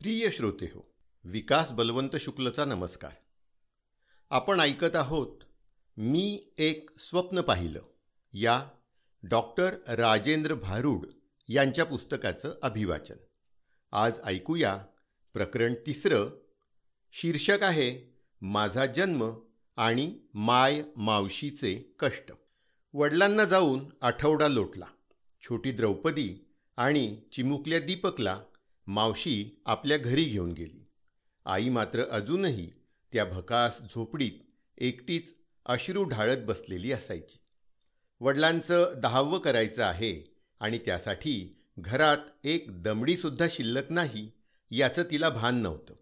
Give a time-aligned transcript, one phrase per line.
[0.00, 3.10] प्रिय श्रोते हो विकास बलवंत शुक्लचा नमस्कार.
[4.30, 5.36] आपण ऐकत आहोत
[5.96, 7.80] मी एक स्वप्न पाहिलं
[8.32, 8.68] या
[9.22, 11.06] डॉक्टर राजेंद्र भारूड
[11.48, 13.14] यांच्या पुस्तकाचं अभिवाचन.
[13.92, 14.76] आज ऐकूया
[15.32, 16.30] प्रकरण तिसरं
[17.12, 19.30] शीर्षक आहे माझा जन्म
[19.76, 22.32] आणि माय मावशीचे कष्ट.
[22.94, 24.86] वडिलांना जाऊन आठवडा लोटला
[25.40, 28.40] छोटी द्रौपदी आणि चिमुकल्या दीपकला
[28.88, 30.88] मावशी आपल्या घरी घेऊन गेली.
[31.44, 32.70] आई मात्र अजूनही
[33.12, 34.32] त्या भकास झोपडीत
[34.78, 35.34] एकटीच
[35.66, 37.38] अश्रू ढाळत बसलेली असायची.
[38.20, 44.30] वडिलांचं दहावं करायचं आहे आणि त्यासाठी घरात एक दमडीसुद्धा शिल्लक नाही
[44.70, 45.94] याचं तिला भान नव्हतं.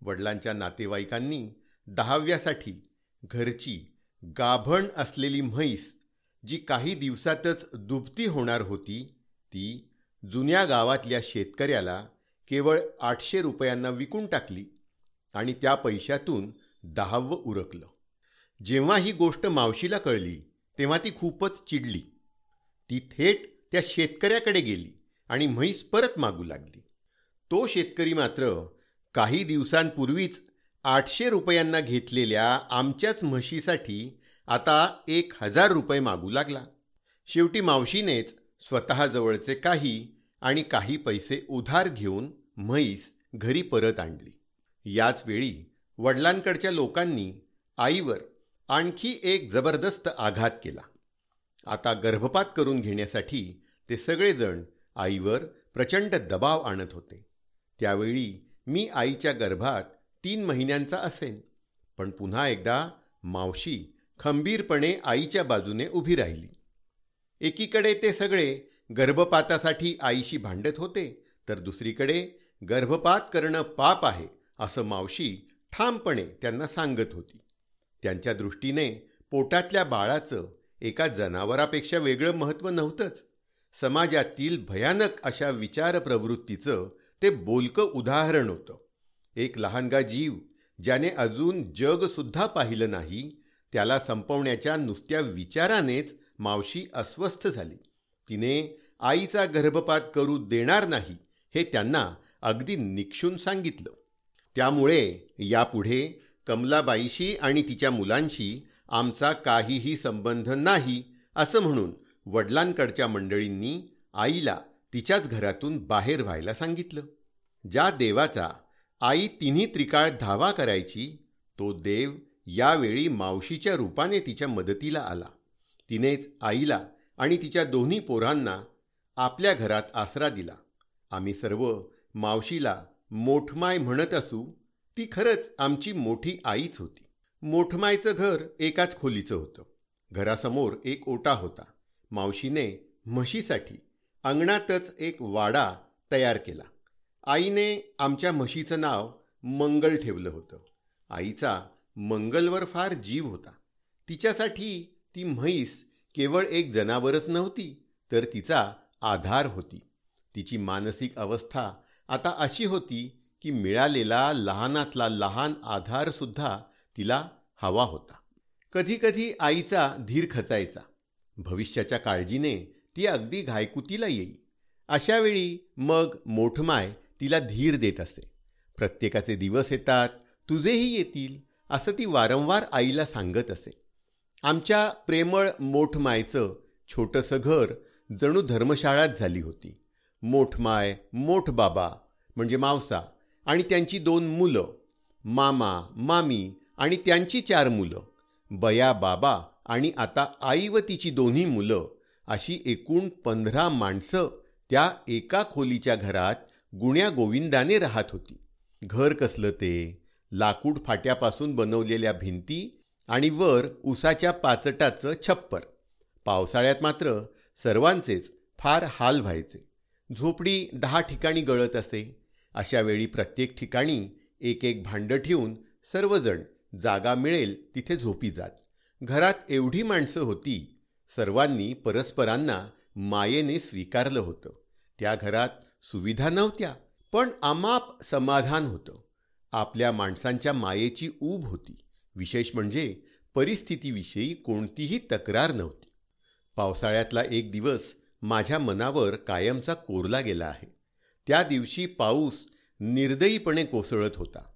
[0.00, 1.48] वडिलांच्या नातेवाईकांनी
[1.86, 2.82] दहाव्यासाठी
[3.24, 3.96] घरची
[4.38, 5.96] गाभण असलेली म्हैस
[6.46, 9.14] जी काही दिवसातच दुभती होणार होती
[9.46, 9.88] ती
[10.30, 12.06] जुन्या गावातल्या शेतकऱ्याला
[12.48, 14.64] केवळ आठशे रुपयांना विकून टाकली
[15.34, 17.86] आणि त्या पैशातून दहावं उरकलं.
[18.64, 20.40] जेव्हा ही गोष्ट मावशीला कळली
[20.78, 22.02] तेव्हा ती खूपच चिडली.
[22.90, 24.90] ती थेट त्या शेतकऱ्याकडे गेली
[25.28, 26.80] आणि म्हैस परत मागू लागली.
[27.50, 28.66] तो शेतकरी मात्र
[29.14, 30.42] काही दिवसांपूर्वीच
[30.84, 36.64] आठशे रुपयांना घेतलेल्या आमच्याच म्हशीसाठी आता एक हजार रुपये मागू लागला.
[37.26, 44.38] शेवटी मावशीनेच स्वतःजवळचे काही आणि काही पैसे उधार घेऊन म्हैस घरी परत आणली.
[44.94, 47.32] याचवेळी वडिलांकडच्या लोकांनी
[47.78, 48.18] आईवर
[48.68, 50.80] आणखी एक जबरदस्त आघात केला.
[51.66, 54.62] आता गर्भपात करून घेण्यासाठी ते सगळेजण
[54.96, 57.26] आईवर प्रचंड दबाव आणत होते.
[57.80, 59.82] त्यावेळी मी आईच्या गर्भात
[60.24, 61.40] तीन महिन्यांचा असेन
[61.96, 62.88] पण पुन्हा एकदा
[63.22, 63.84] मावशी
[64.20, 66.48] खंबीरपणे आईच्या बाजूने उभी राहिली.
[67.40, 68.60] एकीकडे ते सगळे
[68.96, 72.28] गर्भपातासाठी आईशी भांडत होते तर दुसरीकडे
[72.70, 74.26] गर्भपात करणं पाप आहे
[74.58, 77.38] असं मावशी ठामपणे त्यांना सांगत होती.
[78.02, 80.46] त्यांच्या दृष्टीने पोटातल्या बाळाचं
[80.80, 83.24] एका जनावरापेक्षा वेगळं महत्त्व नव्हतंच.
[83.80, 86.88] समाजातील भयानक अशा विचार प्रवृत्तीचं
[87.22, 88.76] ते बोलकं उदाहरण होतं.
[89.36, 90.34] एक लहानगा जीव
[90.82, 93.42] ज्याने अजून जगसुद्धा पाहिलं नाही
[93.72, 97.76] त्याला संपवण्याच्या नुसत्या विचारानेच मावशी अस्वस्थ झाली.
[98.28, 101.16] तिने आईचा गर्भपात करू देणार नाही
[101.54, 103.90] हे त्यांना अगदी निक्षून सांगितलं.
[104.56, 111.02] त्यामुळे यापुढे कमलाबाईशी आणि तिच्या मुलांशी आमचा काहीही संबंध नाही
[111.36, 111.92] असं म्हणून
[112.26, 113.82] वडिलांकडच्या मंडळींनी
[114.14, 114.58] आईला
[114.92, 117.02] तिच्याच घरातून बाहेर व्हायला सांगितलं.
[117.70, 118.48] ज्या देवाचा
[119.00, 121.26] आई तिन्ही त्रिकाळ धावा करायची
[121.58, 122.12] तो देव
[122.46, 125.28] यावेळी मावशीच्या रूपाने तिच्या मदतीला आला.
[125.90, 126.80] तिनेच आईला
[127.18, 128.62] आणि तिच्या दोन्ही पोरांना
[129.16, 130.54] आपल्या घरात आसरा दिला.
[131.10, 131.82] आम्ही सर्व
[132.14, 134.52] मावशीला मोठमाय म्हणत असू
[134.96, 137.06] ती खरंच आमची मोठी आईच होती.
[137.42, 139.62] मोठमायचं घर एकाच खोलीचं होतं.
[140.12, 141.62] घरासमोर एक ओटा होता.
[142.10, 143.76] मावशीने म्हशीसाठी
[144.24, 145.74] अंगणातच एक वाडा
[146.12, 146.62] तयार केला.
[147.26, 149.12] आईने आमच्या म्हशीचं नाव
[149.42, 150.58] मंगल ठेवलं होतं.
[151.10, 151.62] आईचा
[151.96, 153.50] मंगलवर फार जीव होता.
[154.08, 155.84] तिच्यासाठी ती म्हैस
[156.14, 159.80] केवळ एक जनावरच नव्हती तर तिचा आधार होती.
[160.34, 161.72] तिची मानसिक अवस्था
[162.08, 166.58] आता अशी होती की मिळालेला लहानातला लहान आधारसुद्धा
[166.96, 168.14] तिला हवा होता.
[168.72, 170.80] कधीकधी आईचा धीर खचायचा.
[171.36, 174.34] भविष्याच्या काळजीने ती अगदी घायकुतीला येई.
[174.88, 178.30] अशावेळी मग मोठमाय तिला धीर देत असे.
[178.76, 180.08] प्रत्येकाचे दिवस येतात
[180.48, 183.82] तुझेही येतील असं ती वारंवार आईला सांगत असे.
[184.42, 186.54] आमच्या प्रेमळ मोठमायचं
[186.88, 187.72] छोटंसं घर
[188.20, 189.78] जणू धर्मशाळाच झाली होती.
[190.22, 191.90] मोठमाय मोठ बाबा
[192.36, 193.00] म्हणजे मावसा
[193.46, 194.66] आणि त्यांची दोन मुलं
[195.24, 198.00] मामा मामी आणि त्यांची चार मुलं
[198.50, 201.88] बया बाबा आणि आता आई व तिची दोन्ही मुलं
[202.26, 206.34] अशी एकूण पंधरा माणसं त्या एका खोलीच्या घरात
[206.80, 208.38] गुण्या गोविंदाने राहत होती.
[208.84, 210.02] घर कसलं ते?
[210.32, 215.60] लाकूड फाट्यापासून बनवलेल्या भिंती आणि वर उसाच्या पाचटाचं छप्पर.
[216.24, 217.24] पावसाळ्यात मात्र
[217.62, 219.68] सर्वांचेच फार हाल व्हायचे.
[220.16, 222.26] झोपडी दहा ठिकाणी गळत असे.
[222.54, 224.08] अशा वेळी प्रत्येक ठिकाणी
[224.40, 225.54] एक एक भांडं ठेवून
[225.92, 226.40] सर्वजण
[226.80, 228.50] जागा मिळेल तिथे झोपी जात.
[229.02, 230.80] घरात एवढी माणसं होती
[231.16, 234.50] सर्वांनी परस्परांना मायेने स्वीकारलं होतं.
[235.00, 235.48] त्या घरात
[235.82, 236.74] सुविधा नव्हत्या
[237.12, 239.00] पण अमाप समाधान होतं.
[239.52, 241.76] आपल्या माणसांच्या मायेची ऊब होती.
[242.16, 243.02] विशेष म्हणजे
[243.34, 245.91] परिस्थितीविषयी कोणतीही तक्रार नव्हती.
[246.56, 250.76] पावसाळ्यातला एक दिवस माझ्या मनावर कायमचा कोरला गेला आहे.
[251.26, 252.46] त्या दिवशी पाऊस
[252.80, 254.52] निर्दयीपणे कोसळत होता.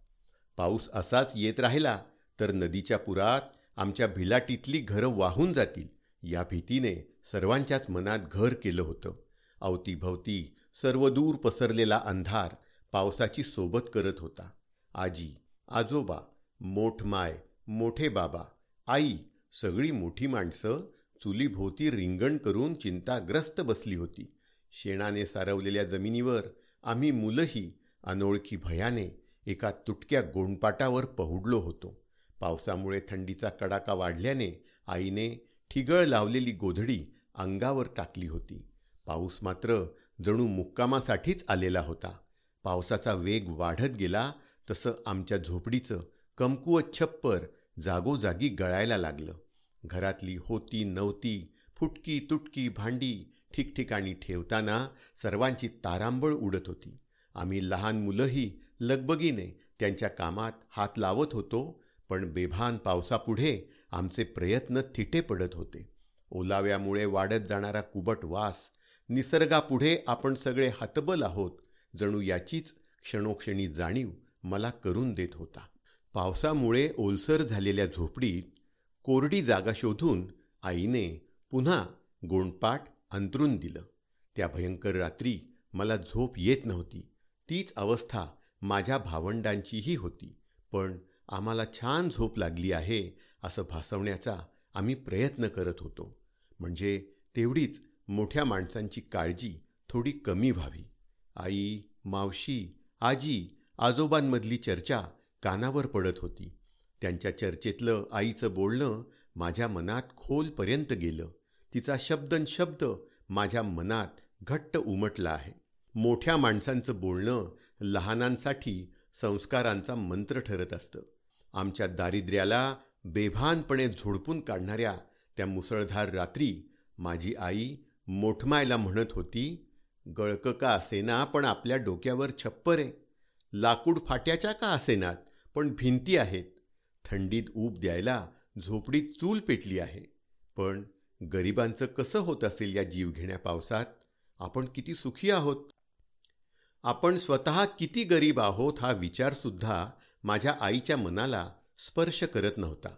[0.56, 2.02] पाऊस असाच येत राहिला
[2.40, 3.40] तर नदीच्या पुरात
[3.76, 5.88] आमच्या भिलाटीतली घरं वाहून जातील
[6.22, 9.12] या भीतीने सर्वांच्याच मनात घर केलं होतं.
[9.60, 12.54] अवतीभवती सर्वदूर पसरलेला अंधार
[12.92, 14.50] पावसाची सोबत करत होता.
[14.94, 15.30] आजी
[15.68, 16.18] आजोबा
[16.60, 17.38] मोठमाय
[17.68, 18.42] मोठे बाबा
[18.86, 19.16] आई
[19.52, 20.90] सगळी मोठी माणसं
[21.22, 24.34] चुलीभोवती रिंगण करून चिंताग्रस्त बसली होती.
[24.72, 26.42] शेणाने सारवलेल्या जमिनीवर
[26.82, 32.04] आम्ही मुलंही अनोळखी भयाने एका तुटक्या गोंडपाटावर पहुडलो होतो.
[32.40, 38.66] पावसामुळे थंडीचा कडाका वाढल्याने आईने ठिगळ लावलेली गोधडी अंगावर टाकली होती.
[39.06, 39.86] पाऊस मात्र
[40.24, 42.18] जणू मुक्कामासाठीच आलेला होता.
[42.64, 44.32] पावसाचा वेग वाढत गेला
[44.70, 46.00] तसं आमच्या झोपडीचं
[46.36, 47.38] कमकुवत छप्पर
[47.82, 49.32] जागोजागी गळायला लागलं.
[49.86, 54.86] घरातली होती नव्हती फुटकी तुटकी भांडी ठिकठिकाणी ठेवताना
[55.22, 56.98] सर्वांची तारांबळ उडत होती.
[57.34, 58.50] आम्ही लहान मुलंही
[58.80, 65.88] लगबगीने त्यांच्या कामात हात लावत होतो पण बेभान पावसापुढे आमचे प्रयत्न थिटे पडत होते.
[66.30, 68.68] ओलाव्यामुळे वाढत जाणारा कुबट वास
[69.08, 71.50] निसर्गापुढे आपण सगळे हतबल आहोत
[71.96, 74.10] जणू याचीच क्षणोक्षणी जाणीव
[74.42, 75.60] मला करून देत होता.
[76.14, 78.42] पावसामुळे ओलसर झालेल्या झोपडीत
[79.06, 80.26] कोरडी जागा शोधून
[80.62, 81.86] आईने पुन्हा
[82.30, 82.80] गोंडपाट
[83.10, 83.82] अंतरून दिलं.
[84.36, 85.40] त्या भयंकर रात्री
[85.72, 87.08] मला झोप येत नव्हती.
[87.50, 88.26] तीच अवस्था
[88.62, 90.36] माझ्या भावंडांचीही होती.
[90.72, 90.98] पण
[91.28, 94.40] आम्हाला छान झोप लागली आहे असं भासवण्याचा
[94.74, 96.18] आम्ही प्रयत्न करत होतो.
[96.60, 99.54] म्हणजे तेवढीच मोठ्या माणसांची काळजी
[99.88, 100.84] थोडी कमी व्हावी.
[101.36, 103.48] आई मावशी आजी
[103.78, 105.02] आजोबांमधली चर्चा
[105.42, 106.52] कानावर पडत होती.
[107.06, 109.02] त्यांच्या चर्चेतलं आईचं बोलणं
[109.36, 111.28] माझ्या मनात खोलपर्यंत गेलं.
[111.74, 112.84] तिचा शब्दन शब्द
[113.28, 114.06] माझ्या मनात
[114.42, 115.52] घट्ट उमटला आहे.
[115.94, 121.00] मोठ्या माणसांचं बोलणं लहानांसाठी संस्कारांचा मंत्र ठरत असतं.
[121.54, 124.96] आमच्या दारिद्र्याला बेभानपणे झोडपून काढणाऱ्या
[125.36, 127.76] त्या मुसळधार रात्री माझी आई
[128.06, 129.70] मोठमायला म्हणत होती
[130.18, 132.92] गळक का असेना पण आपल्या डोक्यावर छप्पर आहे.
[133.52, 135.16] लाकूड फाट्याच्या का असेनात?
[135.54, 136.44] पण भिंती आहेत.
[137.10, 138.28] थंडीत ऊब द्यायला
[138.66, 140.00] झोपडीत चूल पेटली आहे.
[140.56, 140.82] पण
[141.32, 143.86] गरिबांचं कसं होत असेल या जीवघेण्या पावसात?
[144.38, 145.56] आपण किती सुखी आहोत?
[146.82, 149.86] आपण स्वतः किती गरीब आहोत हा विचारसुद्धा
[150.24, 152.88] माझ्या आईच्या मनाला स्पर्श करत नव्हता.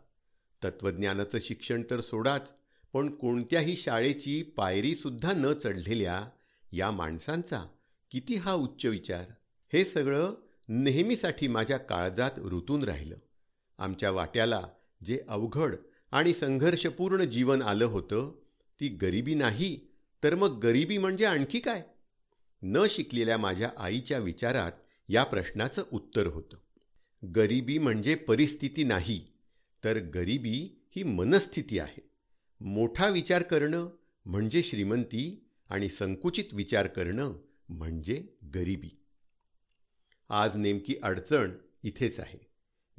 [0.65, 2.55] तत्त्वज्ञानाचं शिक्षण तर सोडाच
[2.93, 6.29] पण कोणत्याही शाळेची पायरीसुद्धा न चढलेल्या
[6.73, 7.65] या माणसांचा
[8.11, 9.25] किती हा उच्च विचार.
[9.73, 10.35] हे सगळं
[10.69, 13.17] नेहमीसाठी माझ्या काळजात ऋतून राहिलं.
[13.79, 14.69] आमच्या वाट्याला
[15.05, 15.77] जे अवघड
[16.13, 18.39] आणि संघर्षपूर्ण जीवन आलं होतं
[18.81, 19.81] ती गरिबी नाही
[20.23, 21.83] तर मग गरिबी म्हणजे आणखी काय?
[22.63, 24.73] न शिकलेल्या माझ्या आईच्या विचारात
[25.09, 26.57] या प्रश्नाचं उत्तर होतं.
[27.35, 29.33] गरिबी म्हणजे परिस्थिती नाही
[29.85, 32.11] तर गरिबी ही मनस्थिती आहे.
[32.61, 33.89] मोठा विचार करणं
[34.27, 37.33] म्हणजे श्रीमंती आणि संकुचित विचार करणं
[37.69, 39.03] म्हणजे गरिबी.
[40.29, 41.51] आज नेमकी अडचण
[41.83, 42.48] इथेच आहे.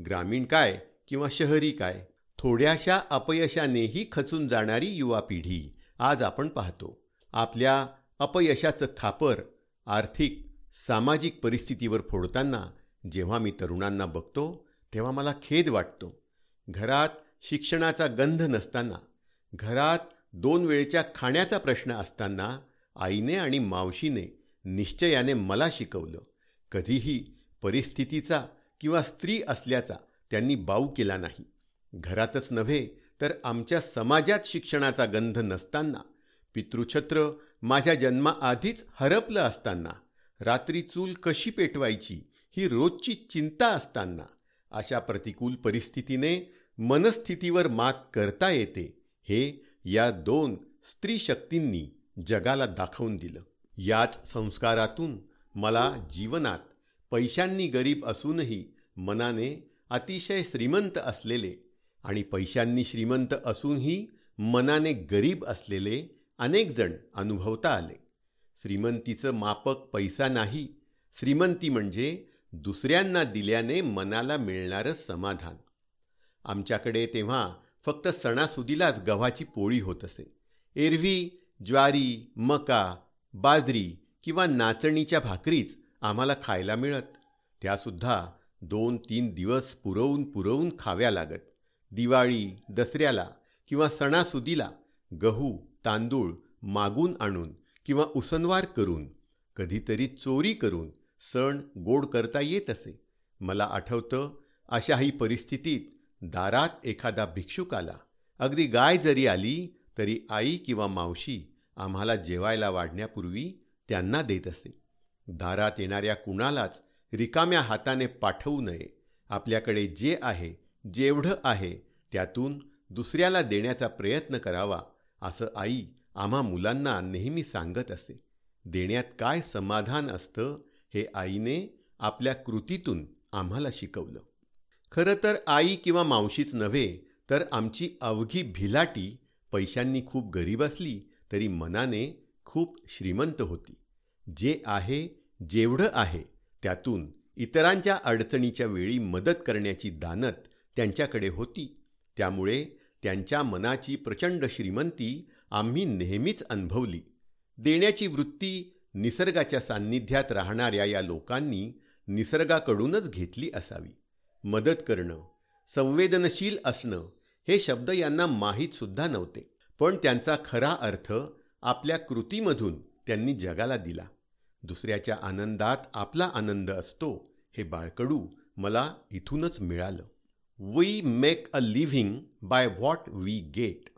[0.05, 2.05] ग्रामीण काय किंवा शहरी काय?
[2.37, 7.07] थोड्याशा अपयशानेही खचून जाणारी युवा पिढी आज आपण पाहतो.
[7.33, 7.87] आपल्या
[8.19, 9.41] अपयशाचं खापर
[9.85, 10.47] आर्थिक
[10.87, 12.65] सामाजिक परिस्थितीवर फोडताना
[13.11, 16.23] जेव्हा मी तरुणांना बघतो तेव्हा मला खेद वाटतो.
[16.69, 17.09] घरात
[17.41, 18.97] शिक्षणाचा गंध नसताना
[19.53, 19.99] घरात
[20.33, 22.59] दोन वेळच्या खाण्याचा प्रश्न असताना
[22.95, 26.19] आईने आणि मावशीने निश्चयाने मला शिकवलं.
[26.71, 28.45] कधीही परिस्थितीचा
[28.79, 29.95] किंवा स्त्री असल्याचा
[30.31, 31.43] त्यांनी बाऊ केला नाही.
[31.95, 32.87] घरातच नव्हे
[33.21, 36.01] तर आमच्या समाजात शिक्षणाचा गंध नसताना
[36.53, 39.91] पितृछत्र माझ्या जन्माआधीच हरपलं असताना
[40.39, 42.21] रात्री चूल कशी पेटवायची
[42.57, 44.23] ही रोजची चिंता असताना
[44.71, 53.41] अशा प्रतिकूल परिस्थितीने मनस्थितीवर मात करता येते हे या दोन स्त्री शक्तींनी जगाला दाखवून दिलं.
[53.77, 55.19] याच संस्कारातून
[55.55, 56.59] मला जीवनात
[57.11, 58.65] पैशांनी गरीब असूनही
[58.97, 61.69] मनाने अतिशय श्रीमंत असलेले
[62.03, 68.07] आणि पैशांनी श्रीमंत असूनही मनाने गरीब असलेले अनेकजण अनुभवता आले.
[68.61, 70.67] श्रीमंतीचं मापक पैसा नाही.
[71.19, 75.55] श्रीमंती म्हणजे दुसऱ्यांना दिल्याने मनाला मिळणारं समाधान.
[76.45, 80.35] आमच्याकडे तेव्हा फक्त सणासुदीलाच गव्हाची पोळी होत असे.
[80.75, 82.95] एरवी ज्वारी मका
[83.33, 87.17] बाजरी किंवा नाचणीच्या भाकरीच आम्हाला खायला मिळत.
[87.61, 88.27] त्यासुद्धा
[88.61, 91.39] दोन तीन दिवस पुरवून पुरवून खाव्या लागत.
[91.91, 93.27] दिवाळी दसऱ्याला
[93.67, 94.69] किंवा सणासुदीला
[95.21, 97.53] गहू तांदूळ मागून आणून
[97.85, 99.09] किंवा उसनवार करून
[99.55, 100.91] कधीतरी चोरी करून
[101.21, 103.01] सण गोड करता येत असे.
[103.39, 104.39] मला आठवतं
[104.69, 105.81] अशाही परिस्थितीत
[106.21, 107.97] दारात एखादा भिक्षुक आला.
[108.39, 113.53] अगदी गाय जरी आली तरी आई किंवा मावशी आम्हाला जेवायला वाढण्यापूर्वी
[113.89, 114.81] त्यांना देत असे.
[115.29, 116.81] दारात येणाऱ्या कुणालाच
[117.13, 119.01] रिकाम्या हाताने पाठवू नये.
[119.29, 120.53] आपल्याकडे जे आहे
[120.93, 121.75] जेवढं आहे
[122.11, 122.59] त्यातून
[122.89, 124.81] दुसऱ्याला देण्याचा प्रयत्न करावा
[125.21, 128.19] असं आई आम्हा मुलांना नेहमी सांगत असे.
[128.65, 130.57] देण्यात काय समाधान असतं
[130.93, 134.19] हे आईने आपल्या कृतीतून आम्हाला शिकवलं.
[134.91, 139.17] खरं तर आई किंवा मावशीच नव्हे तर आमची अवघी भिलाटी
[139.51, 140.99] पैशांनी खूप गरीब असली
[141.31, 143.73] तरी मनाने खूप श्रीमंत होती.
[144.37, 145.18] जे आहे
[145.49, 146.23] जेवढं आहे
[146.63, 150.33] त्यातून इतरांच्या अडचणीच्या वेळी मदत करण्याची दानत
[150.75, 151.81] त्यांच्याकडे होती.
[152.17, 152.65] त्यामुळे
[153.03, 157.01] त्यांच्या मनाची प्रचंड श्रीमंती आम्ही नेहमीच अनुभवली.
[157.57, 163.95] देण्याची वृत्ती निसर्गाच्या सान्निध्यात राहणाऱ्या या लोकांनी निसर्गाकडूनच घेतली असावी.
[164.43, 165.21] मदत करणं
[165.67, 167.09] संवेदनशील असणं
[167.47, 169.55] हे शब्द यांना माहीतसुद्धा नव्हते.
[169.79, 171.13] पण त्यांचा खरा अर्थ
[171.61, 174.05] आपल्या कृतीमधून त्यांनी जगाला दिला.
[174.63, 180.03] दुसऱ्याच्या आनंदात आपला आनंद असतो हे बाळकडू मला इथूनच मिळालं.
[180.59, 183.89] We make a living by what we get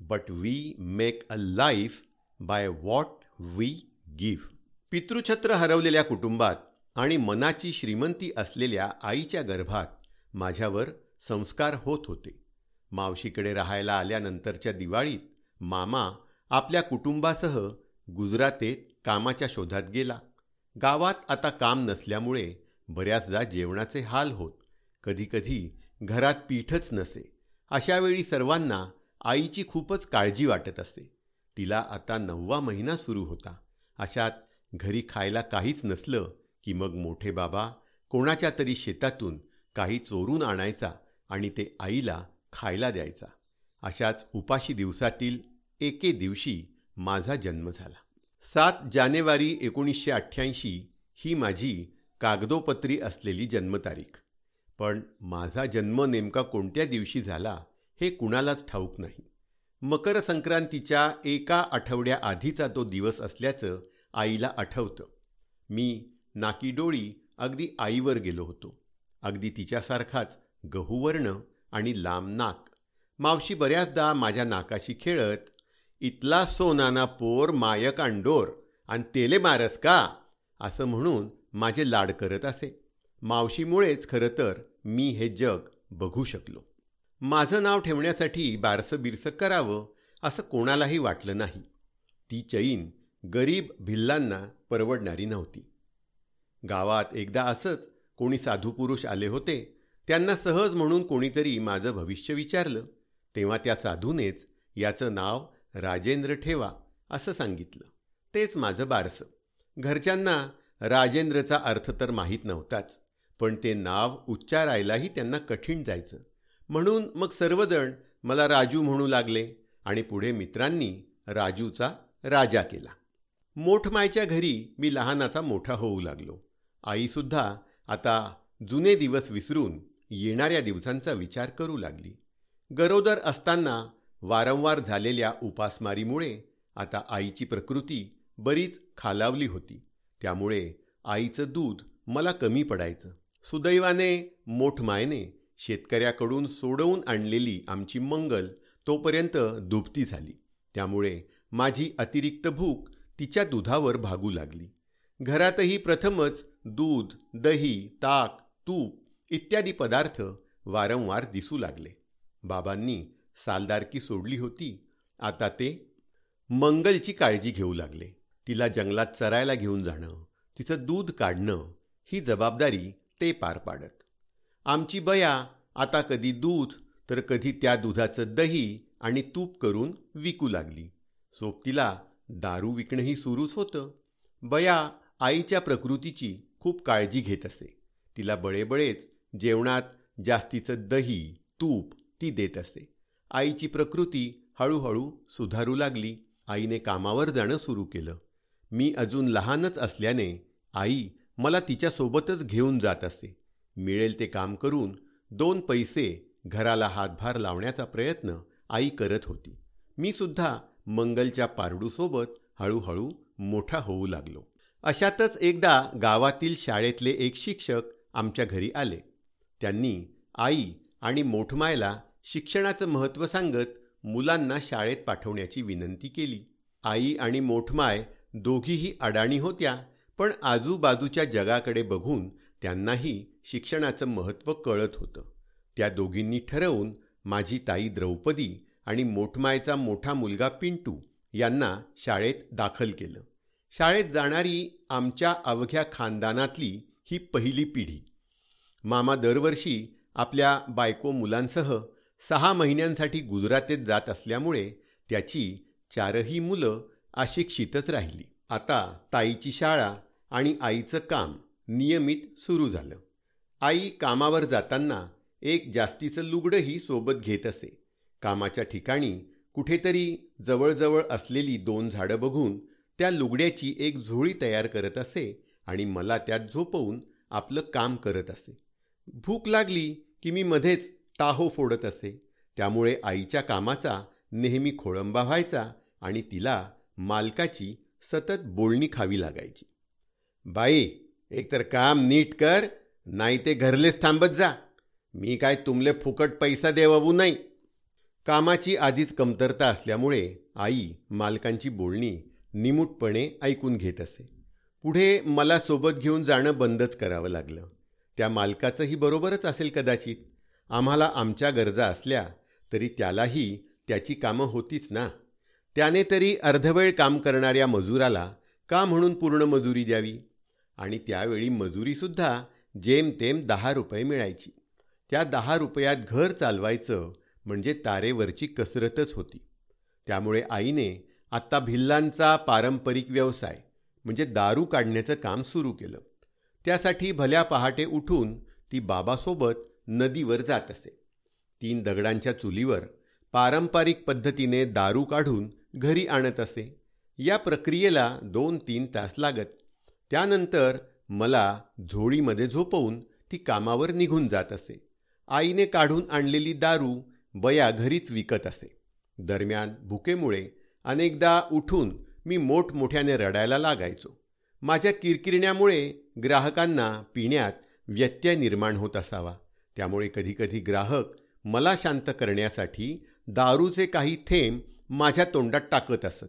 [0.00, 2.02] but we make a life
[2.40, 3.06] by what
[3.38, 3.90] we
[4.20, 4.48] give
[4.90, 6.56] पितृछत्र हरवलेल्या कुटुंबात
[6.96, 9.86] आणि मनाची श्रीमंती असलेल्या आईच्या गर्भात
[10.34, 10.88] माझ्यावर
[11.20, 12.44] संस्कार होत होते.
[12.92, 15.18] मावशीकडे राहायला आल्यानंतरच्या दिवाळीत
[15.60, 16.10] मामा
[16.50, 17.68] आपल्या कुटुंबासह
[18.10, 20.18] गुजरातेत कामाच्या शोधात गेला.
[20.82, 22.54] गावात आता काम नसल्यामुळे
[22.88, 24.52] बऱ्याचदा जेवणाचे हाल होत.
[25.04, 27.36] कधीकधी घरात पीठच नसे.
[27.70, 28.86] अशावेळी सर्वांना
[29.24, 31.12] आईची खूपच काळजी वाटत असे.
[31.56, 33.56] तिला आता नववा महिना सुरू होता.
[33.98, 34.30] अशात
[34.74, 36.30] घरी खायला काहीच नसलं
[36.64, 37.72] की मग मोठे बाबा
[38.10, 39.40] कोणाच्या तरी शेतातून
[39.76, 40.92] काही चोरून आणायचा
[41.28, 43.26] आणि ते आईला खायला द्यायचा.
[43.82, 45.38] अशाच उपाशी दिवसातील
[45.80, 46.66] एके दिवशी
[46.96, 47.94] माझा जन्म झाला.
[48.42, 51.86] सात जानेवारी एकोणीसशे अठ्ठ्याऐंशी ही माझी
[52.20, 54.18] कागदोपत्री असलेली जन्मतारीख.
[54.78, 57.64] पण माझा जन्म नेमका कोणत्या दिवशी झाला
[58.00, 59.30] हे कुणालाच ठाऊक नाही.
[59.82, 63.80] मकर संक्रांतीच्या एका आठवड्याआधीचा तो दिवस असल्याचं
[64.14, 65.06] आईला आठवतं.
[65.70, 68.82] मी नाकी डोळी अगदी आईवर गेलो होतो.
[69.22, 70.38] अगदी तिच्यासारखाच
[70.74, 71.32] गहूवर्ण
[71.72, 72.64] आणि लांब नाक.
[73.18, 75.59] मावशी बऱ्याचदा माझ्या नाकाशी खेळत
[76.02, 78.48] इतला सोनाना पोर मायक अंडोर
[78.88, 80.08] आणि तेले मारस का?
[80.60, 82.84] असं म्हणून माझे लाड करत असे.
[83.22, 84.54] मावशीमुळेच खरं तर
[84.84, 85.58] मी हे जग
[85.90, 86.60] बघू शकलो.
[87.20, 89.86] माझं नाव ठेवण्यासाठी बारसं बिरसं करावं
[90.22, 91.62] असं कोणालाही वाटलं नाही.
[92.30, 92.90] ती चैन
[93.28, 95.70] गरीब भिल्लांना परवडणारी नव्हती.
[96.68, 99.80] गावात एकदा असंच कोणी साधू पुरुष आले होते.
[100.08, 102.84] त्यांना सहज म्हणून कोणीतरी माझं भविष्य विचारलं.
[103.36, 106.72] तेव्हा त्या साधूनेच याचं नाव राजेंद्र ठेवा
[107.10, 107.84] असं सांगितलं.
[108.34, 109.24] तेच माझं बारसं.
[109.78, 110.48] घरच्यांना
[110.80, 112.98] राजेंद्रचा अर्थ तर माहीत नव्हताच
[113.40, 116.18] पण ते नाव उच्चारायलाही त्यांना कठीण जायचं.
[116.68, 117.92] म्हणून मग सर्वजण
[118.24, 122.90] मला राजू म्हणू लागले आणि पुढे मित्रांनी राजूचा राजा केला.
[123.56, 126.38] मोठमायच्या घरी मी लहानाचा मोठा होऊ लागलो.
[126.84, 127.56] आईसुद्धा
[127.88, 128.34] आता
[128.68, 132.16] जुने दिवस विसरून येणाऱ्या दिवसांचा विचार करू लागली.
[132.78, 133.86] गरोदर असताना
[134.22, 136.40] वारंवार झालेल्या उपासमारीमुळे
[136.76, 139.82] आता आईची प्रकृती बरीच खालावली होती.
[140.22, 140.72] त्यामुळे
[141.04, 143.10] आईचं दूध मला कमी पडायचं.
[143.44, 148.48] सुदैवाने मोठमायने शेतकऱ्याकडून सोडवून आणलेली आमची मंगल
[148.86, 150.32] तोपर्यंत दुभती झाली.
[150.74, 151.22] त्यामुळे
[151.52, 154.66] माझी अतिरिक्त भूक तिच्या दुधावर भागू लागली.
[155.22, 160.22] घरातही प्रथमच दूध दही ताक तूप इत्यादी पदार्थ
[160.66, 161.88] वारंवार दिसू लागले.
[162.42, 163.06] बाबांनी
[163.36, 164.86] सालदारकी सोडली होती.
[165.20, 165.94] आता ते
[166.50, 168.10] मंगलची काळजी घेऊ लागले.
[168.48, 170.24] तिला जंगलात चरायला घेऊन जाणं
[170.58, 171.72] तिचं दूध काढणं
[172.04, 174.02] ही जबाबदारी ते पार पाडत.
[174.64, 176.72] आमची बया आता कधी दूध
[177.10, 180.88] तर कधी त्या दुधाचं दही आणि तूप करून विकू लागली.
[181.32, 183.90] सोबतीला दारू विकणंही सुरूच होतं.
[184.42, 187.80] बया आईच्या प्रकृतीची खूप काळजी घेत असे.
[188.16, 189.10] तिला बळेबळेच
[189.40, 189.82] जेवणात
[190.26, 192.92] जास्तीचं दही तूप ती देत असे.
[193.30, 196.16] आईची प्रकृती हळूहळू सुधारू लागली.
[196.48, 198.16] आईने कामावर जाणं सुरू केलं.
[198.72, 201.08] मी अजून लहानच असल्याने आई
[201.38, 203.36] मला तिच्यासोबतच घेऊन जात असे.
[203.76, 204.96] मिळेल ते काम करून
[205.30, 208.34] दोन पैसे घराला हातभार लावण्याचा प्रयत्न
[208.70, 209.56] आई करत होती.
[209.98, 212.26] मी सुद्धा मंगलच्या पारडूसोबत
[212.60, 214.42] हळूहळू मोठा होऊ लागलो.
[214.82, 217.82] अशातच एकदा गावातील शाळेतले एक शिक्षक
[218.14, 218.98] आमच्या घरी आले.
[219.60, 223.66] त्यांनी आई आणि मोठमायला शिक्षणाचं महत्त्व सांगत
[224.04, 226.44] मुलांना शाळेत पाठवण्याची विनंती केली.
[226.84, 229.82] आई आणि मोठमाय दोघीही अडाणी होत्या
[230.18, 232.28] पण आजूबाजूच्या जगाकडे बघून
[232.62, 235.22] त्यांनाही शिक्षणाचं महत्त्व कळत होतं.
[235.76, 241.00] त्या दोघींनी ठरवून माझी ताई द्रौपदी आणि मोठमायचा मोठा मुलगा पिंटू
[241.32, 243.20] यांना शाळेत दाखल केलं.
[243.70, 248.06] शाळेत जाणारी आमच्या अवघ्या खानदानातली ही पहिली पिढी.
[248.84, 251.78] मामा दरवर्षी आपल्या बायको मुलांसह
[252.28, 254.70] सहा महिन्यांसाठी गुजरातेत जात असल्यामुळे
[255.10, 255.58] त्याची
[255.90, 256.82] चारही मुलं
[257.14, 258.22] अशिक्षितच राहिली.
[258.48, 259.96] आता ताईची शाळा
[260.30, 261.36] आणि आईचं काम
[261.68, 262.96] नियमित सुरू झालं.
[263.60, 265.06] आई कामावर जाताना
[265.42, 267.82] एक जास्तीचं लुगडंही सोबत घेत असे.
[268.22, 269.20] कामाच्या ठिकाणी
[269.54, 272.58] कुठेतरी जवळजवळ असलेली दोन झाडं बघून
[272.98, 277.00] त्या लुगड्याची एक झोळी तयार करत असे आणि मला त्यात झोपवून
[277.30, 278.58] आपलं काम करत असे.
[279.06, 282.26] भूक लागली की मी मध्येच टाहो फोडत असे.
[282.56, 289.64] त्यामुळे आईच्या कामाचा नेहमी खोळंबा व्हायचा आणि तिला मालकाची सतत बोलणी खावी लागायची.
[290.44, 290.90] बाई
[291.30, 292.64] एकतर काम नीट कर
[293.06, 294.52] नाही ते घरलेच थांबत जा.
[295.14, 297.36] मी काय तुमले फुकट पैसा देवावू नाही.
[298.26, 304.30] कामाची आधीच कमतरता असल्यामुळे आई मालकांची बोलणी निमूटपणे ऐकून घेत असे.
[304.82, 307.66] पुढे मला सोबत घेऊन जाणं बंदच करावं लागलं.
[308.16, 310.16] त्या मालकाचंही बरोबरच असेल कदाचित.
[310.70, 312.28] आम्हाला आमच्या गरजा असल्या
[312.72, 313.56] तरी त्यालाही
[313.88, 315.08] त्याची कामं होतीच ना.
[315.76, 318.32] त्याने तरी अर्धवेळ काम करणाऱ्या मजुराला
[318.68, 320.18] का म्हणून पूर्ण मजुरी द्यावी?
[320.76, 322.44] आणि त्यावेळी मजुरीसुद्धा
[322.82, 324.50] जेमतेम दहा रुपये मिळायची.
[325.10, 327.12] त्या दहा रुपयात घर चालवायचं
[327.44, 329.38] म्हणजे तारेवरची कसरतच होती.
[330.06, 333.58] त्यामुळे आईने आत्ता भिल्लांचा पारंपरिक व्यवसाय
[334.04, 335.98] म्हणजे दारू काढण्याचं काम सुरू केलं.
[336.64, 339.52] त्यासाठी भल्या पहाटे उठून ती बाबासोबत
[339.92, 341.00] नदीवर जात असे.
[341.62, 342.80] तीन दगडांच्या चुलीवर
[343.32, 346.80] पारंपरिक पद्धतीने दारू काढून घरी आणत असे.
[347.18, 349.46] या प्रक्रियेला दोन तीन तास लागत.
[350.10, 350.76] त्यानंतर
[351.08, 351.60] मला
[351.90, 354.88] झोळीमध्ये झोपवून ती कामावर निघून जात असे.
[355.28, 357.02] आईने काढून आणलेली दारू
[357.34, 358.80] बया घरीच विकत असे.
[359.18, 360.48] दरम्यान भुकेमुळे
[360.84, 364.20] अनेकदा उठून मी मोठमोठ्याने रडायला लागायचो.
[364.62, 367.52] माझ्या किरकिरण्यामुळे ग्राहकांना पिण्यात
[367.88, 369.34] व्यत्यय निर्माण होत असावा.
[369.80, 371.04] त्यामुळे कधीकधी ग्राहक
[371.44, 376.24] मला शांत करण्यासाठी दारूचे काही थेंब माझ्या तोंडात टाकत असत.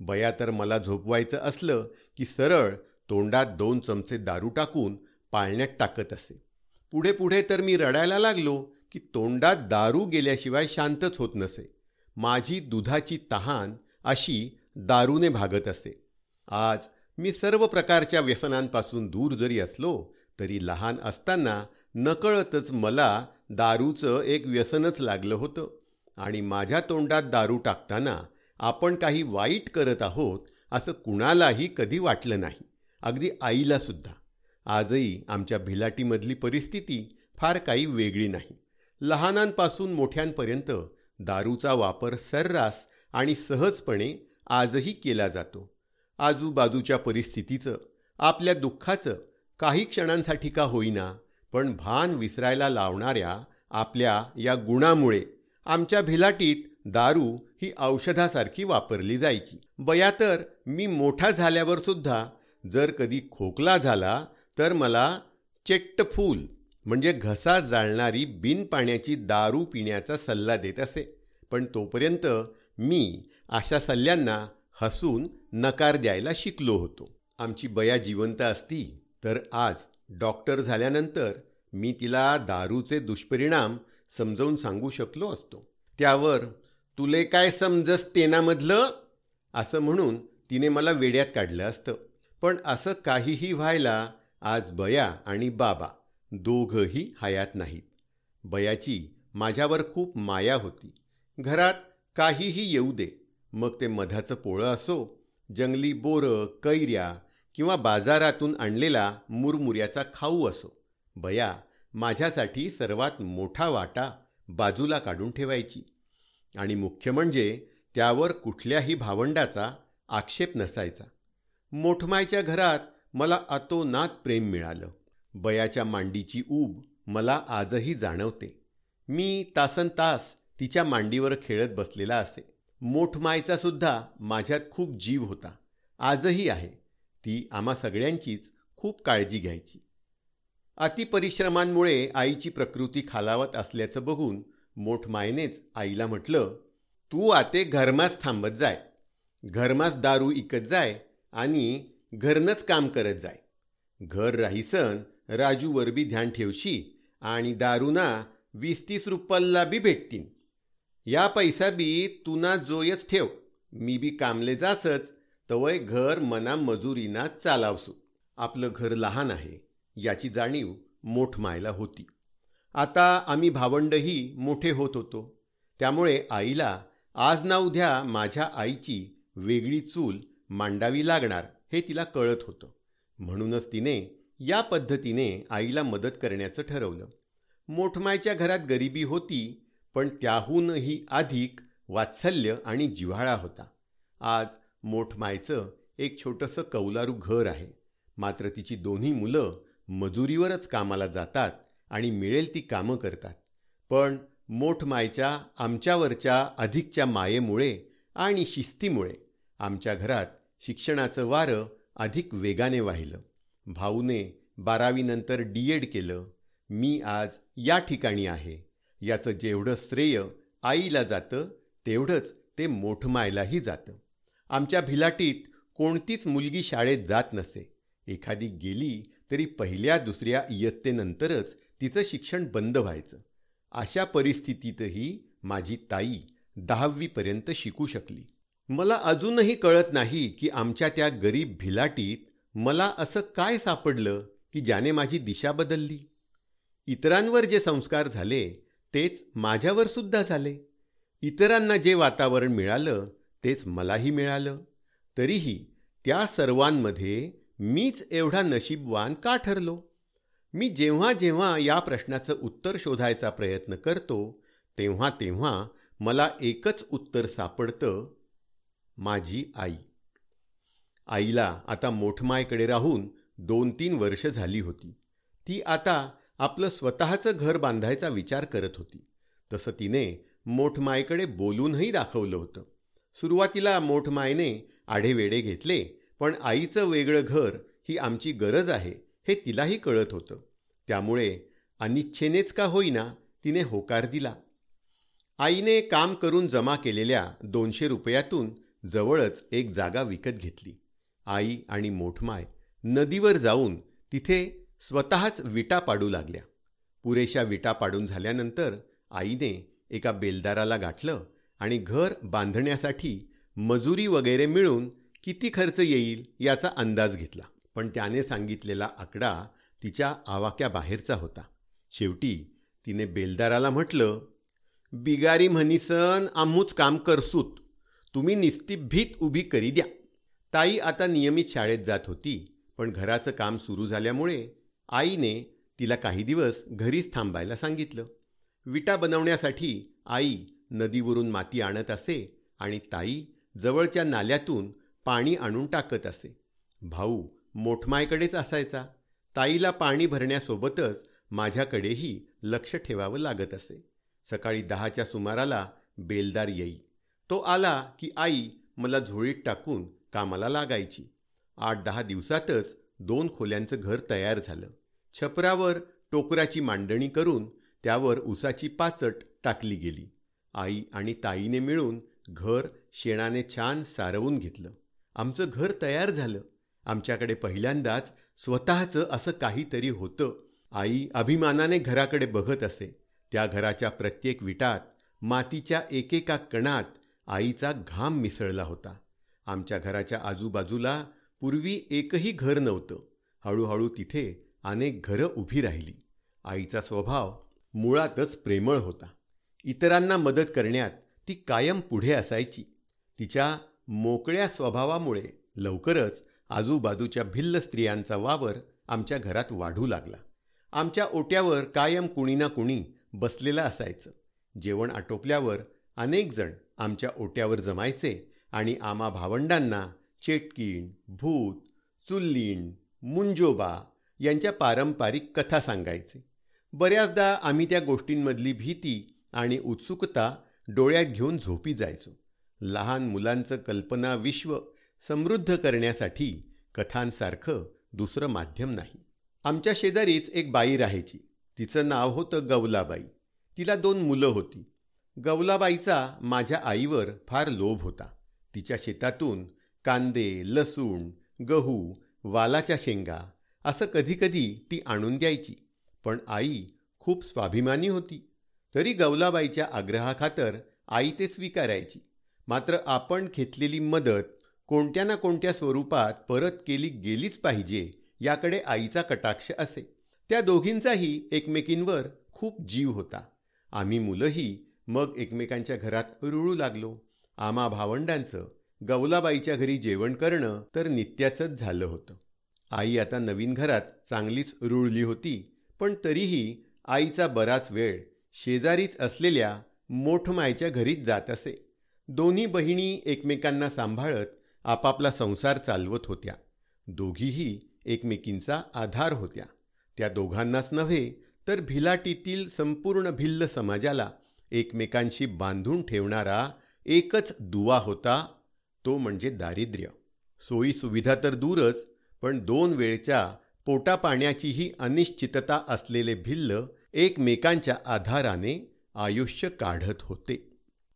[0.00, 2.74] बया तर मला झोपवायचं असलं की सरळ
[3.10, 4.96] तोंडात दोन चमचे दारू टाकून
[5.32, 6.42] पाळण्यात टाकत असे.
[6.90, 11.76] पुढे पुढे तर मी रडायला लागलो की तोंडात दारू गेल्याशिवाय शांतच होत नसे.
[12.16, 16.06] माझी दुधाची तहान अशी दारूने भागत असे.
[16.48, 16.78] आज
[17.18, 21.64] मी सर्व प्रकारच्या व्यसनांपासून दूर जरी असलो तरी लहान असताना
[21.98, 25.68] नकळतच मला दारूचं एक व्यसनच लागलं होतं
[26.16, 28.22] आणि माझ्या तोंडात दारू टाकताना
[28.58, 30.40] आपण काही वाईट करत आहोत
[30.72, 32.64] असं कुणालाही कधी वाटलं नाही
[33.02, 34.12] अगदी आईलासुद्धा
[34.66, 38.58] आजही आमच्या भिलाटीमधली परिस्थिती फार काही वेगळी नाही.
[39.00, 40.70] लहानांपासून मोठ्यांपर्यंत
[41.18, 45.76] दारूचा वापर सर्रास आणि सहजपणे आजही केला जातो.
[46.18, 47.78] आजूबाजूच्या परिस्थितीचं
[48.18, 49.16] आपल्या दुःखाचं
[49.58, 51.14] काही क्षणांसाठी का होईना
[51.52, 53.38] पण भान विसरायला लावणाऱ्या
[53.70, 55.24] आपल्या या गुणामुळे
[55.66, 59.60] आमच्या भिलाटीत दारू ही औषधासारखी वापरली जायची.
[59.78, 62.26] बया तर मी मोठा झाल्यावर सुद्धा
[62.70, 64.24] जर कधी खोकला झाला
[64.58, 65.18] तर मला
[65.66, 66.46] चेट्टफूल
[66.86, 71.18] म्हणजे घसा जाळणारी बिन पाण्याची दारू पिण्याचा सल्ला देत असे.
[71.50, 72.26] पण तोपर्यंत
[72.78, 74.46] मी अशा सल्ल्यांना
[74.82, 77.16] हसून नकार द्यायला शिकलो होतो.
[77.38, 79.74] आमची बया जिवंत असती तर आज
[80.08, 81.32] डॉक्टर झाल्यानंतर
[81.72, 83.76] मी तिला दारूचे दुष्परिणाम
[84.18, 85.72] समजावून सांगू शकलो असतो.
[85.98, 86.44] त्यावर
[86.98, 88.90] तुले काय समजस तेनामधलं?
[89.54, 91.94] असं म्हणून तिने मला वेड्यात काढलं असतं.
[92.40, 95.88] पण असं काहीही व्हायला आज बया आणि बाबा
[96.32, 97.82] दोघंही हयात नाहीत.
[98.44, 100.92] बयाची माझ्यावर खूप माया होती.
[101.40, 101.74] घरात
[102.16, 103.08] काहीही येऊ दे
[103.52, 105.18] मग ते मधाचं पोळं असो
[105.56, 107.14] जंगली बोरं कैऱ्या
[107.56, 110.80] किंवा बाजारातून आणलेला मुरमुऱ्याचा खाऊ असो.
[111.16, 111.56] बया
[111.94, 114.10] माझ्यासाठी सर्वात मोठा वाटा
[114.48, 115.82] बाजूला काढून ठेवायची.
[116.58, 119.72] आणि मुख्य म्हणजे त्यावर कुठल्याही भावंडाचा
[120.08, 121.04] आक्षेप नसायचा.
[121.72, 122.78] मोठमायच्या घरात
[123.14, 124.88] मला अतोनात प्रेम मिळालं.
[125.34, 128.64] बयाच्या मांडीची ऊब मला आजही जाणवते.
[129.08, 132.54] मी तासन तास तिच्या मांडीवर खेळत बसलेला असे.
[132.80, 135.54] मोठमायचा सुद्धा माझ्यात खूप जीव होता.
[135.98, 136.85] आजही आहे.
[137.26, 139.78] ती आम्हा सगळ्यांचीच खूप काळजी घ्यायची.
[140.76, 144.42] अतिपरिश्रमांमुळे आईची प्रकृती खालावत असल्याचं बघून
[144.76, 146.56] मोठमायनेच आईला म्हटलं
[147.12, 148.82] तू आते घरमाच थांबत जाय.
[149.44, 151.00] घरमाच दारू इकत जाय
[151.32, 151.84] आणि
[152.14, 153.36] घरनंच काम करत जाय.
[154.02, 154.96] घर राहीसन
[155.28, 160.24] राजूवर बी ध्यान ठेवशी आणि दारूना वीस तीस रुपयाला बी भेटतीन.
[161.06, 163.26] या पैसा बी तुना जोयच ठेव.
[163.72, 165.12] मी बी कामले जासच
[165.50, 167.92] तवय घर मना मजुरीना चालावसू.
[168.36, 172.06] आपलं घर लहान आहे याची जाणीव मोठमायला होती.
[172.74, 175.42] आता आम्ही भावंडही मोठे होत होतो.
[175.78, 176.82] त्यामुळे आईला
[177.14, 180.18] आज ना उद्या माझ्या आईची वेगळी चूल
[180.50, 182.68] मांडावी लागणार हे तिला कळत होतं.
[183.18, 187.06] म्हणूनच तिने या पद्धतीने आईला मदत करण्याचं ठरवलं.
[187.68, 193.64] मोठमायच्या घरात गरिबी होती पण त्याहूनही अधिक वात्सल्य आणि जिव्हाळा होता.
[194.20, 194.46] आज
[194.86, 197.66] मोठमायचं एक छोटंसं कौलारू घर आहे.
[198.16, 201.50] मात्र तिची दोन्ही मुलं मजुरीवरच कामाला जातात
[201.90, 203.34] आणि मिळेल ती कामं करतात.
[203.90, 204.16] पण
[204.48, 207.78] मोठमायच्या आमच्यावरच्या अधिकच्या मायेमुळे
[208.14, 209.14] आणि शिस्तीमुळे
[209.58, 210.26] आमच्या घरात
[210.60, 213.18] शिक्षणाचं वारं अधिक वेगाने वाहिलं.
[213.66, 216.24] भाऊने बारावीनंतर डी एड केलं.
[216.70, 218.70] मी आज या ठिकाणी आहे.
[219.00, 220.22] याचं जेवढं श्रेय
[220.62, 221.48] आईला जातं
[221.86, 223.92] तेवढंच ते मोठमायलाही जातं.
[224.48, 225.34] आमच्या भिलाटीत
[225.74, 227.72] कोणतीच मुलगी शाळेत जात नसे.
[228.06, 233.18] एखादी गेली तरी पहिल्या दुसऱ्या इयत्तेनंतरच तिचं शिक्षण बंद व्हायचं.
[233.72, 236.18] अशा परिस्थितीतही माझी ताई
[236.56, 238.26] दहावीपर्यंत शिकू शकली.
[238.68, 242.18] मला अजूनही कळत नाही की आमच्या त्या गरीब भिलाटीत
[242.54, 244.20] मला असं काय सापडलं
[244.52, 245.98] की ज्याने माझी दिशा बदलली.
[246.86, 248.50] इतरांवर जे संस्कार झाले
[248.94, 250.58] तेच माझ्यावर सुद्धा झाले.
[251.22, 253.08] इतरांना जे वातावरण मिळालं
[253.46, 254.58] तेच मलाही मिळालं.
[255.18, 255.66] तरीही
[256.04, 259.82] त्या सर्वांमध्ये मीच एवढा नशीबवान का ठरलो?
[260.54, 264.42] मी जेव्हा जेव्हा या प्रश्नाचं उत्तर शोधायचा प्रयत्न करतो
[264.78, 265.66] तेव्हा तेव्हा
[266.00, 268.14] मला एकच उत्तर सापडतं
[268.98, 269.74] माझी आई.
[271.06, 274.92] आईला आता मोठमायकडे राहून दोन तीन वर्ष झाली होती.
[275.48, 279.04] ती आता आपलं स्वतःचं घर बांधायचा विचार करत होती.
[279.52, 282.62] तसं तिने मोठमायकडे बोलूनही दाखवलं होतं.
[283.20, 285.84] सुरुवातीला मोठमायने आढेवेढे घेतले
[286.20, 287.56] पण आईचं वेगळं घर
[287.88, 288.92] ही आमची गरज आहे
[289.28, 290.40] हे तिलाही कळत होतं.
[290.88, 291.38] त्यामुळे
[291.80, 294.34] अनिच्छेनेच का होईना तिने होकार दिला.
[295.38, 298.50] आईने काम करून जमा केलेल्या दोनशे रुपयातून
[298.86, 300.80] जवळच एक जागा विकत घेतली.
[301.26, 302.44] आई आणि मोठमाय
[302.84, 303.80] नदीवर जाऊन
[304.12, 306.42] तिथे स्वतःच विटा पाडू लागल्या.
[307.02, 308.74] पुरेशा विटा पाडून झाल्यानंतर
[309.10, 311.24] आईने एका बेलदाराला गाठलं
[311.58, 313.18] आणि घर बांधण्यासाठी
[313.56, 314.88] मजुरी वगैरे मिळून
[315.24, 317.42] किती खर्च येईल याचा अंदाज घेतला.
[317.74, 319.44] पण त्याने सांगितलेला आकडा
[319.82, 321.40] तिच्या आवाक्याबाहेरचा होता.
[321.90, 324.20] शेवटी तिने बेलदाराला म्हटलं
[324.92, 327.58] बिगारी म्हणीसन आम्हूच काम करसूत.
[328.14, 329.84] तुम्ही निस्ती भीत उभी करी द्या.
[330.54, 334.48] ताई आता नियमित शाळेत जात होती पण घराचं काम सुरू झाल्यामुळे
[334.88, 338.06] आईने तिला काही दिवस घरीच थांबायला सांगितलं.
[338.66, 340.36] विटा बनवण्यासाठी आई
[340.70, 343.24] नदीवरून माती आणत असे आणि ताई
[343.58, 344.72] जवळच्या नाल्यातून
[345.04, 346.36] पाणी आणून टाकत असे.
[346.82, 348.86] भाऊ मोठमायकडेच असायचा.
[349.36, 353.88] ताईला पाणी भरण्यासोबतच माझ्याकडेही लक्ष ठेवावं लागत असे.
[354.24, 356.78] सकाळी दहाच्या सुमाराला बेलदार येई.
[357.30, 361.04] तो आला की आई मला झोळीत टाकून कामाला लागायची.
[361.56, 364.66] आठ दहा दिवसातच दोन खोल्यांचं घर तयार झालं.
[365.14, 365.78] छपरावर
[366.12, 367.48] टोकराची मांडणी करून
[367.84, 370.08] त्यावर उसाची पाचट टाकली गेली.
[370.56, 374.70] आई आणि ताईने मिळून घर शेणाने छान सारवून घेतलं.
[375.14, 376.40] आमचं घर तयार झालं.
[376.84, 380.38] आमच्याकडे पहिल्यांदाच स्वतःचं असं काहीतरी होतं.
[380.72, 383.02] आई अभिमानाने घराकडे बघत असे.
[383.32, 384.80] त्या घराच्या प्रत्येक विटात
[385.22, 386.84] मातीच्या एकेका कणात
[387.26, 388.96] आईचा घाम मिसळला होता.
[389.46, 391.04] आमच्या घराच्या आजूबाजूला
[391.40, 392.98] पूर्वी एकही घर नव्हतं.
[393.44, 395.92] हळूहळू तिथे अनेक घरं उभी राहिली.
[396.44, 397.42] आईचा स्वभाव
[397.74, 399.06] मुळातच प्रेमळ होता.
[399.68, 400.90] इतरांना मदत करण्यात
[401.28, 402.62] ती कायम पुढे असायची.
[403.18, 405.22] तिच्या मोकळ्या स्वभावामुळे
[405.56, 408.52] लवकरच आजूबाजूच्या भिल्ल स्त्रियांचा वावर
[408.88, 410.16] आमच्या घरात वाढू लागला.
[410.72, 414.10] आमच्या ओट्यावर कायम कुणी ना कुणी बसलेलं असायचं.
[414.62, 415.56] जेवण आटोपल्यावर
[415.96, 419.88] अनेक जण आमच्या ओट्यावर जमायचे आणि आम्हा भावंडांना
[420.22, 421.54] चेटकीण भूत
[422.08, 423.78] चुल्लीण मुंजोबा
[424.20, 426.24] यांच्या पारंपरिक कथा सांगायचे.
[426.72, 430.36] बऱ्याचदा आम्ही त्या गोष्टींमधली भीती आणि उत्सुकता
[430.68, 432.10] डोळ्यात घेऊन झोपी जायचो.
[432.60, 434.60] लहान मुलांचं कल्पना विश्व
[435.08, 439.04] समृद्ध करण्यासाठी कथांसारखं दुसरं माध्यम नाही.
[439.44, 441.18] आमच्या शेजारीच एक बाई राहायची.
[441.58, 443.02] तिचं नाव होतं गवलाबाई.
[443.58, 444.64] तिला दोन मुलं होती.
[445.24, 448.14] गवलाबाईचा माझ्या आईवर फार लोभ होता.
[448.54, 449.44] तिच्या शेतातून
[449.84, 451.10] कांदे लसूण
[451.44, 451.94] गहू
[452.24, 453.30] वालाच्या शेंगा
[453.64, 455.68] असं कधीकधी ती आणून द्यायची.
[456.04, 456.64] पण आई
[456.98, 458.32] खूप स्वाभिमानी होती.
[458.76, 460.56] तरी गवलाबाईच्या आग्रहाखातर
[460.88, 461.98] आई ते स्वीकारायची.
[462.48, 464.22] मात्र आपण घेतलेली मदत
[464.68, 469.82] कोणत्या ना कोणत्या स्वरूपात परत केली गेलीच पाहिजे याकडे आईचा कटाक्ष असे.
[470.30, 473.20] त्या दोघींचाही एकमेकींवर खूप जीव होता.
[473.72, 476.94] आम्ही मुलंही मग एकमेकांच्या घरात रुळू लागलो.
[477.38, 478.46] आम्हा भावंडांचं
[478.88, 482.14] गवलाबाईच्या घरी जेवण करणं तर नित्याचंच झालं होतं.
[482.70, 485.34] आई आता नवीन घरात चांगलीच रुळली होती
[485.80, 487.98] पण तरीही आईचा बराच वेळ
[488.44, 491.72] शेजारीच असलेल्या मोठमायच्या घरीच जात असे.
[492.08, 494.26] दोन्ही बहिणी एकमेकांना सांभाळत
[494.64, 496.34] आपापला संसार चालवत होत्या.
[496.86, 499.44] दोघीही एकमेकींचा आधार होत्या.
[499.98, 504.10] त्या दोघांनाच नव्हे तर भिलाटीतील संपूर्ण भिल्ल समाजाला
[504.50, 506.50] एकमेकांशी बांधून ठेवणारा
[506.86, 508.26] एकच दुवा होता
[508.84, 509.86] तो म्हणजे दारिद्र्य.
[510.48, 511.88] सोयीसुविधा तर दूरच
[512.22, 513.34] पण दोन वेळच्या
[513.66, 516.60] पोटापाण्याचीही अनिश्चितता असलेले भिल्ल
[516.96, 520.55] एकमेकांच्या आधाराने आयुष्य काढत होते.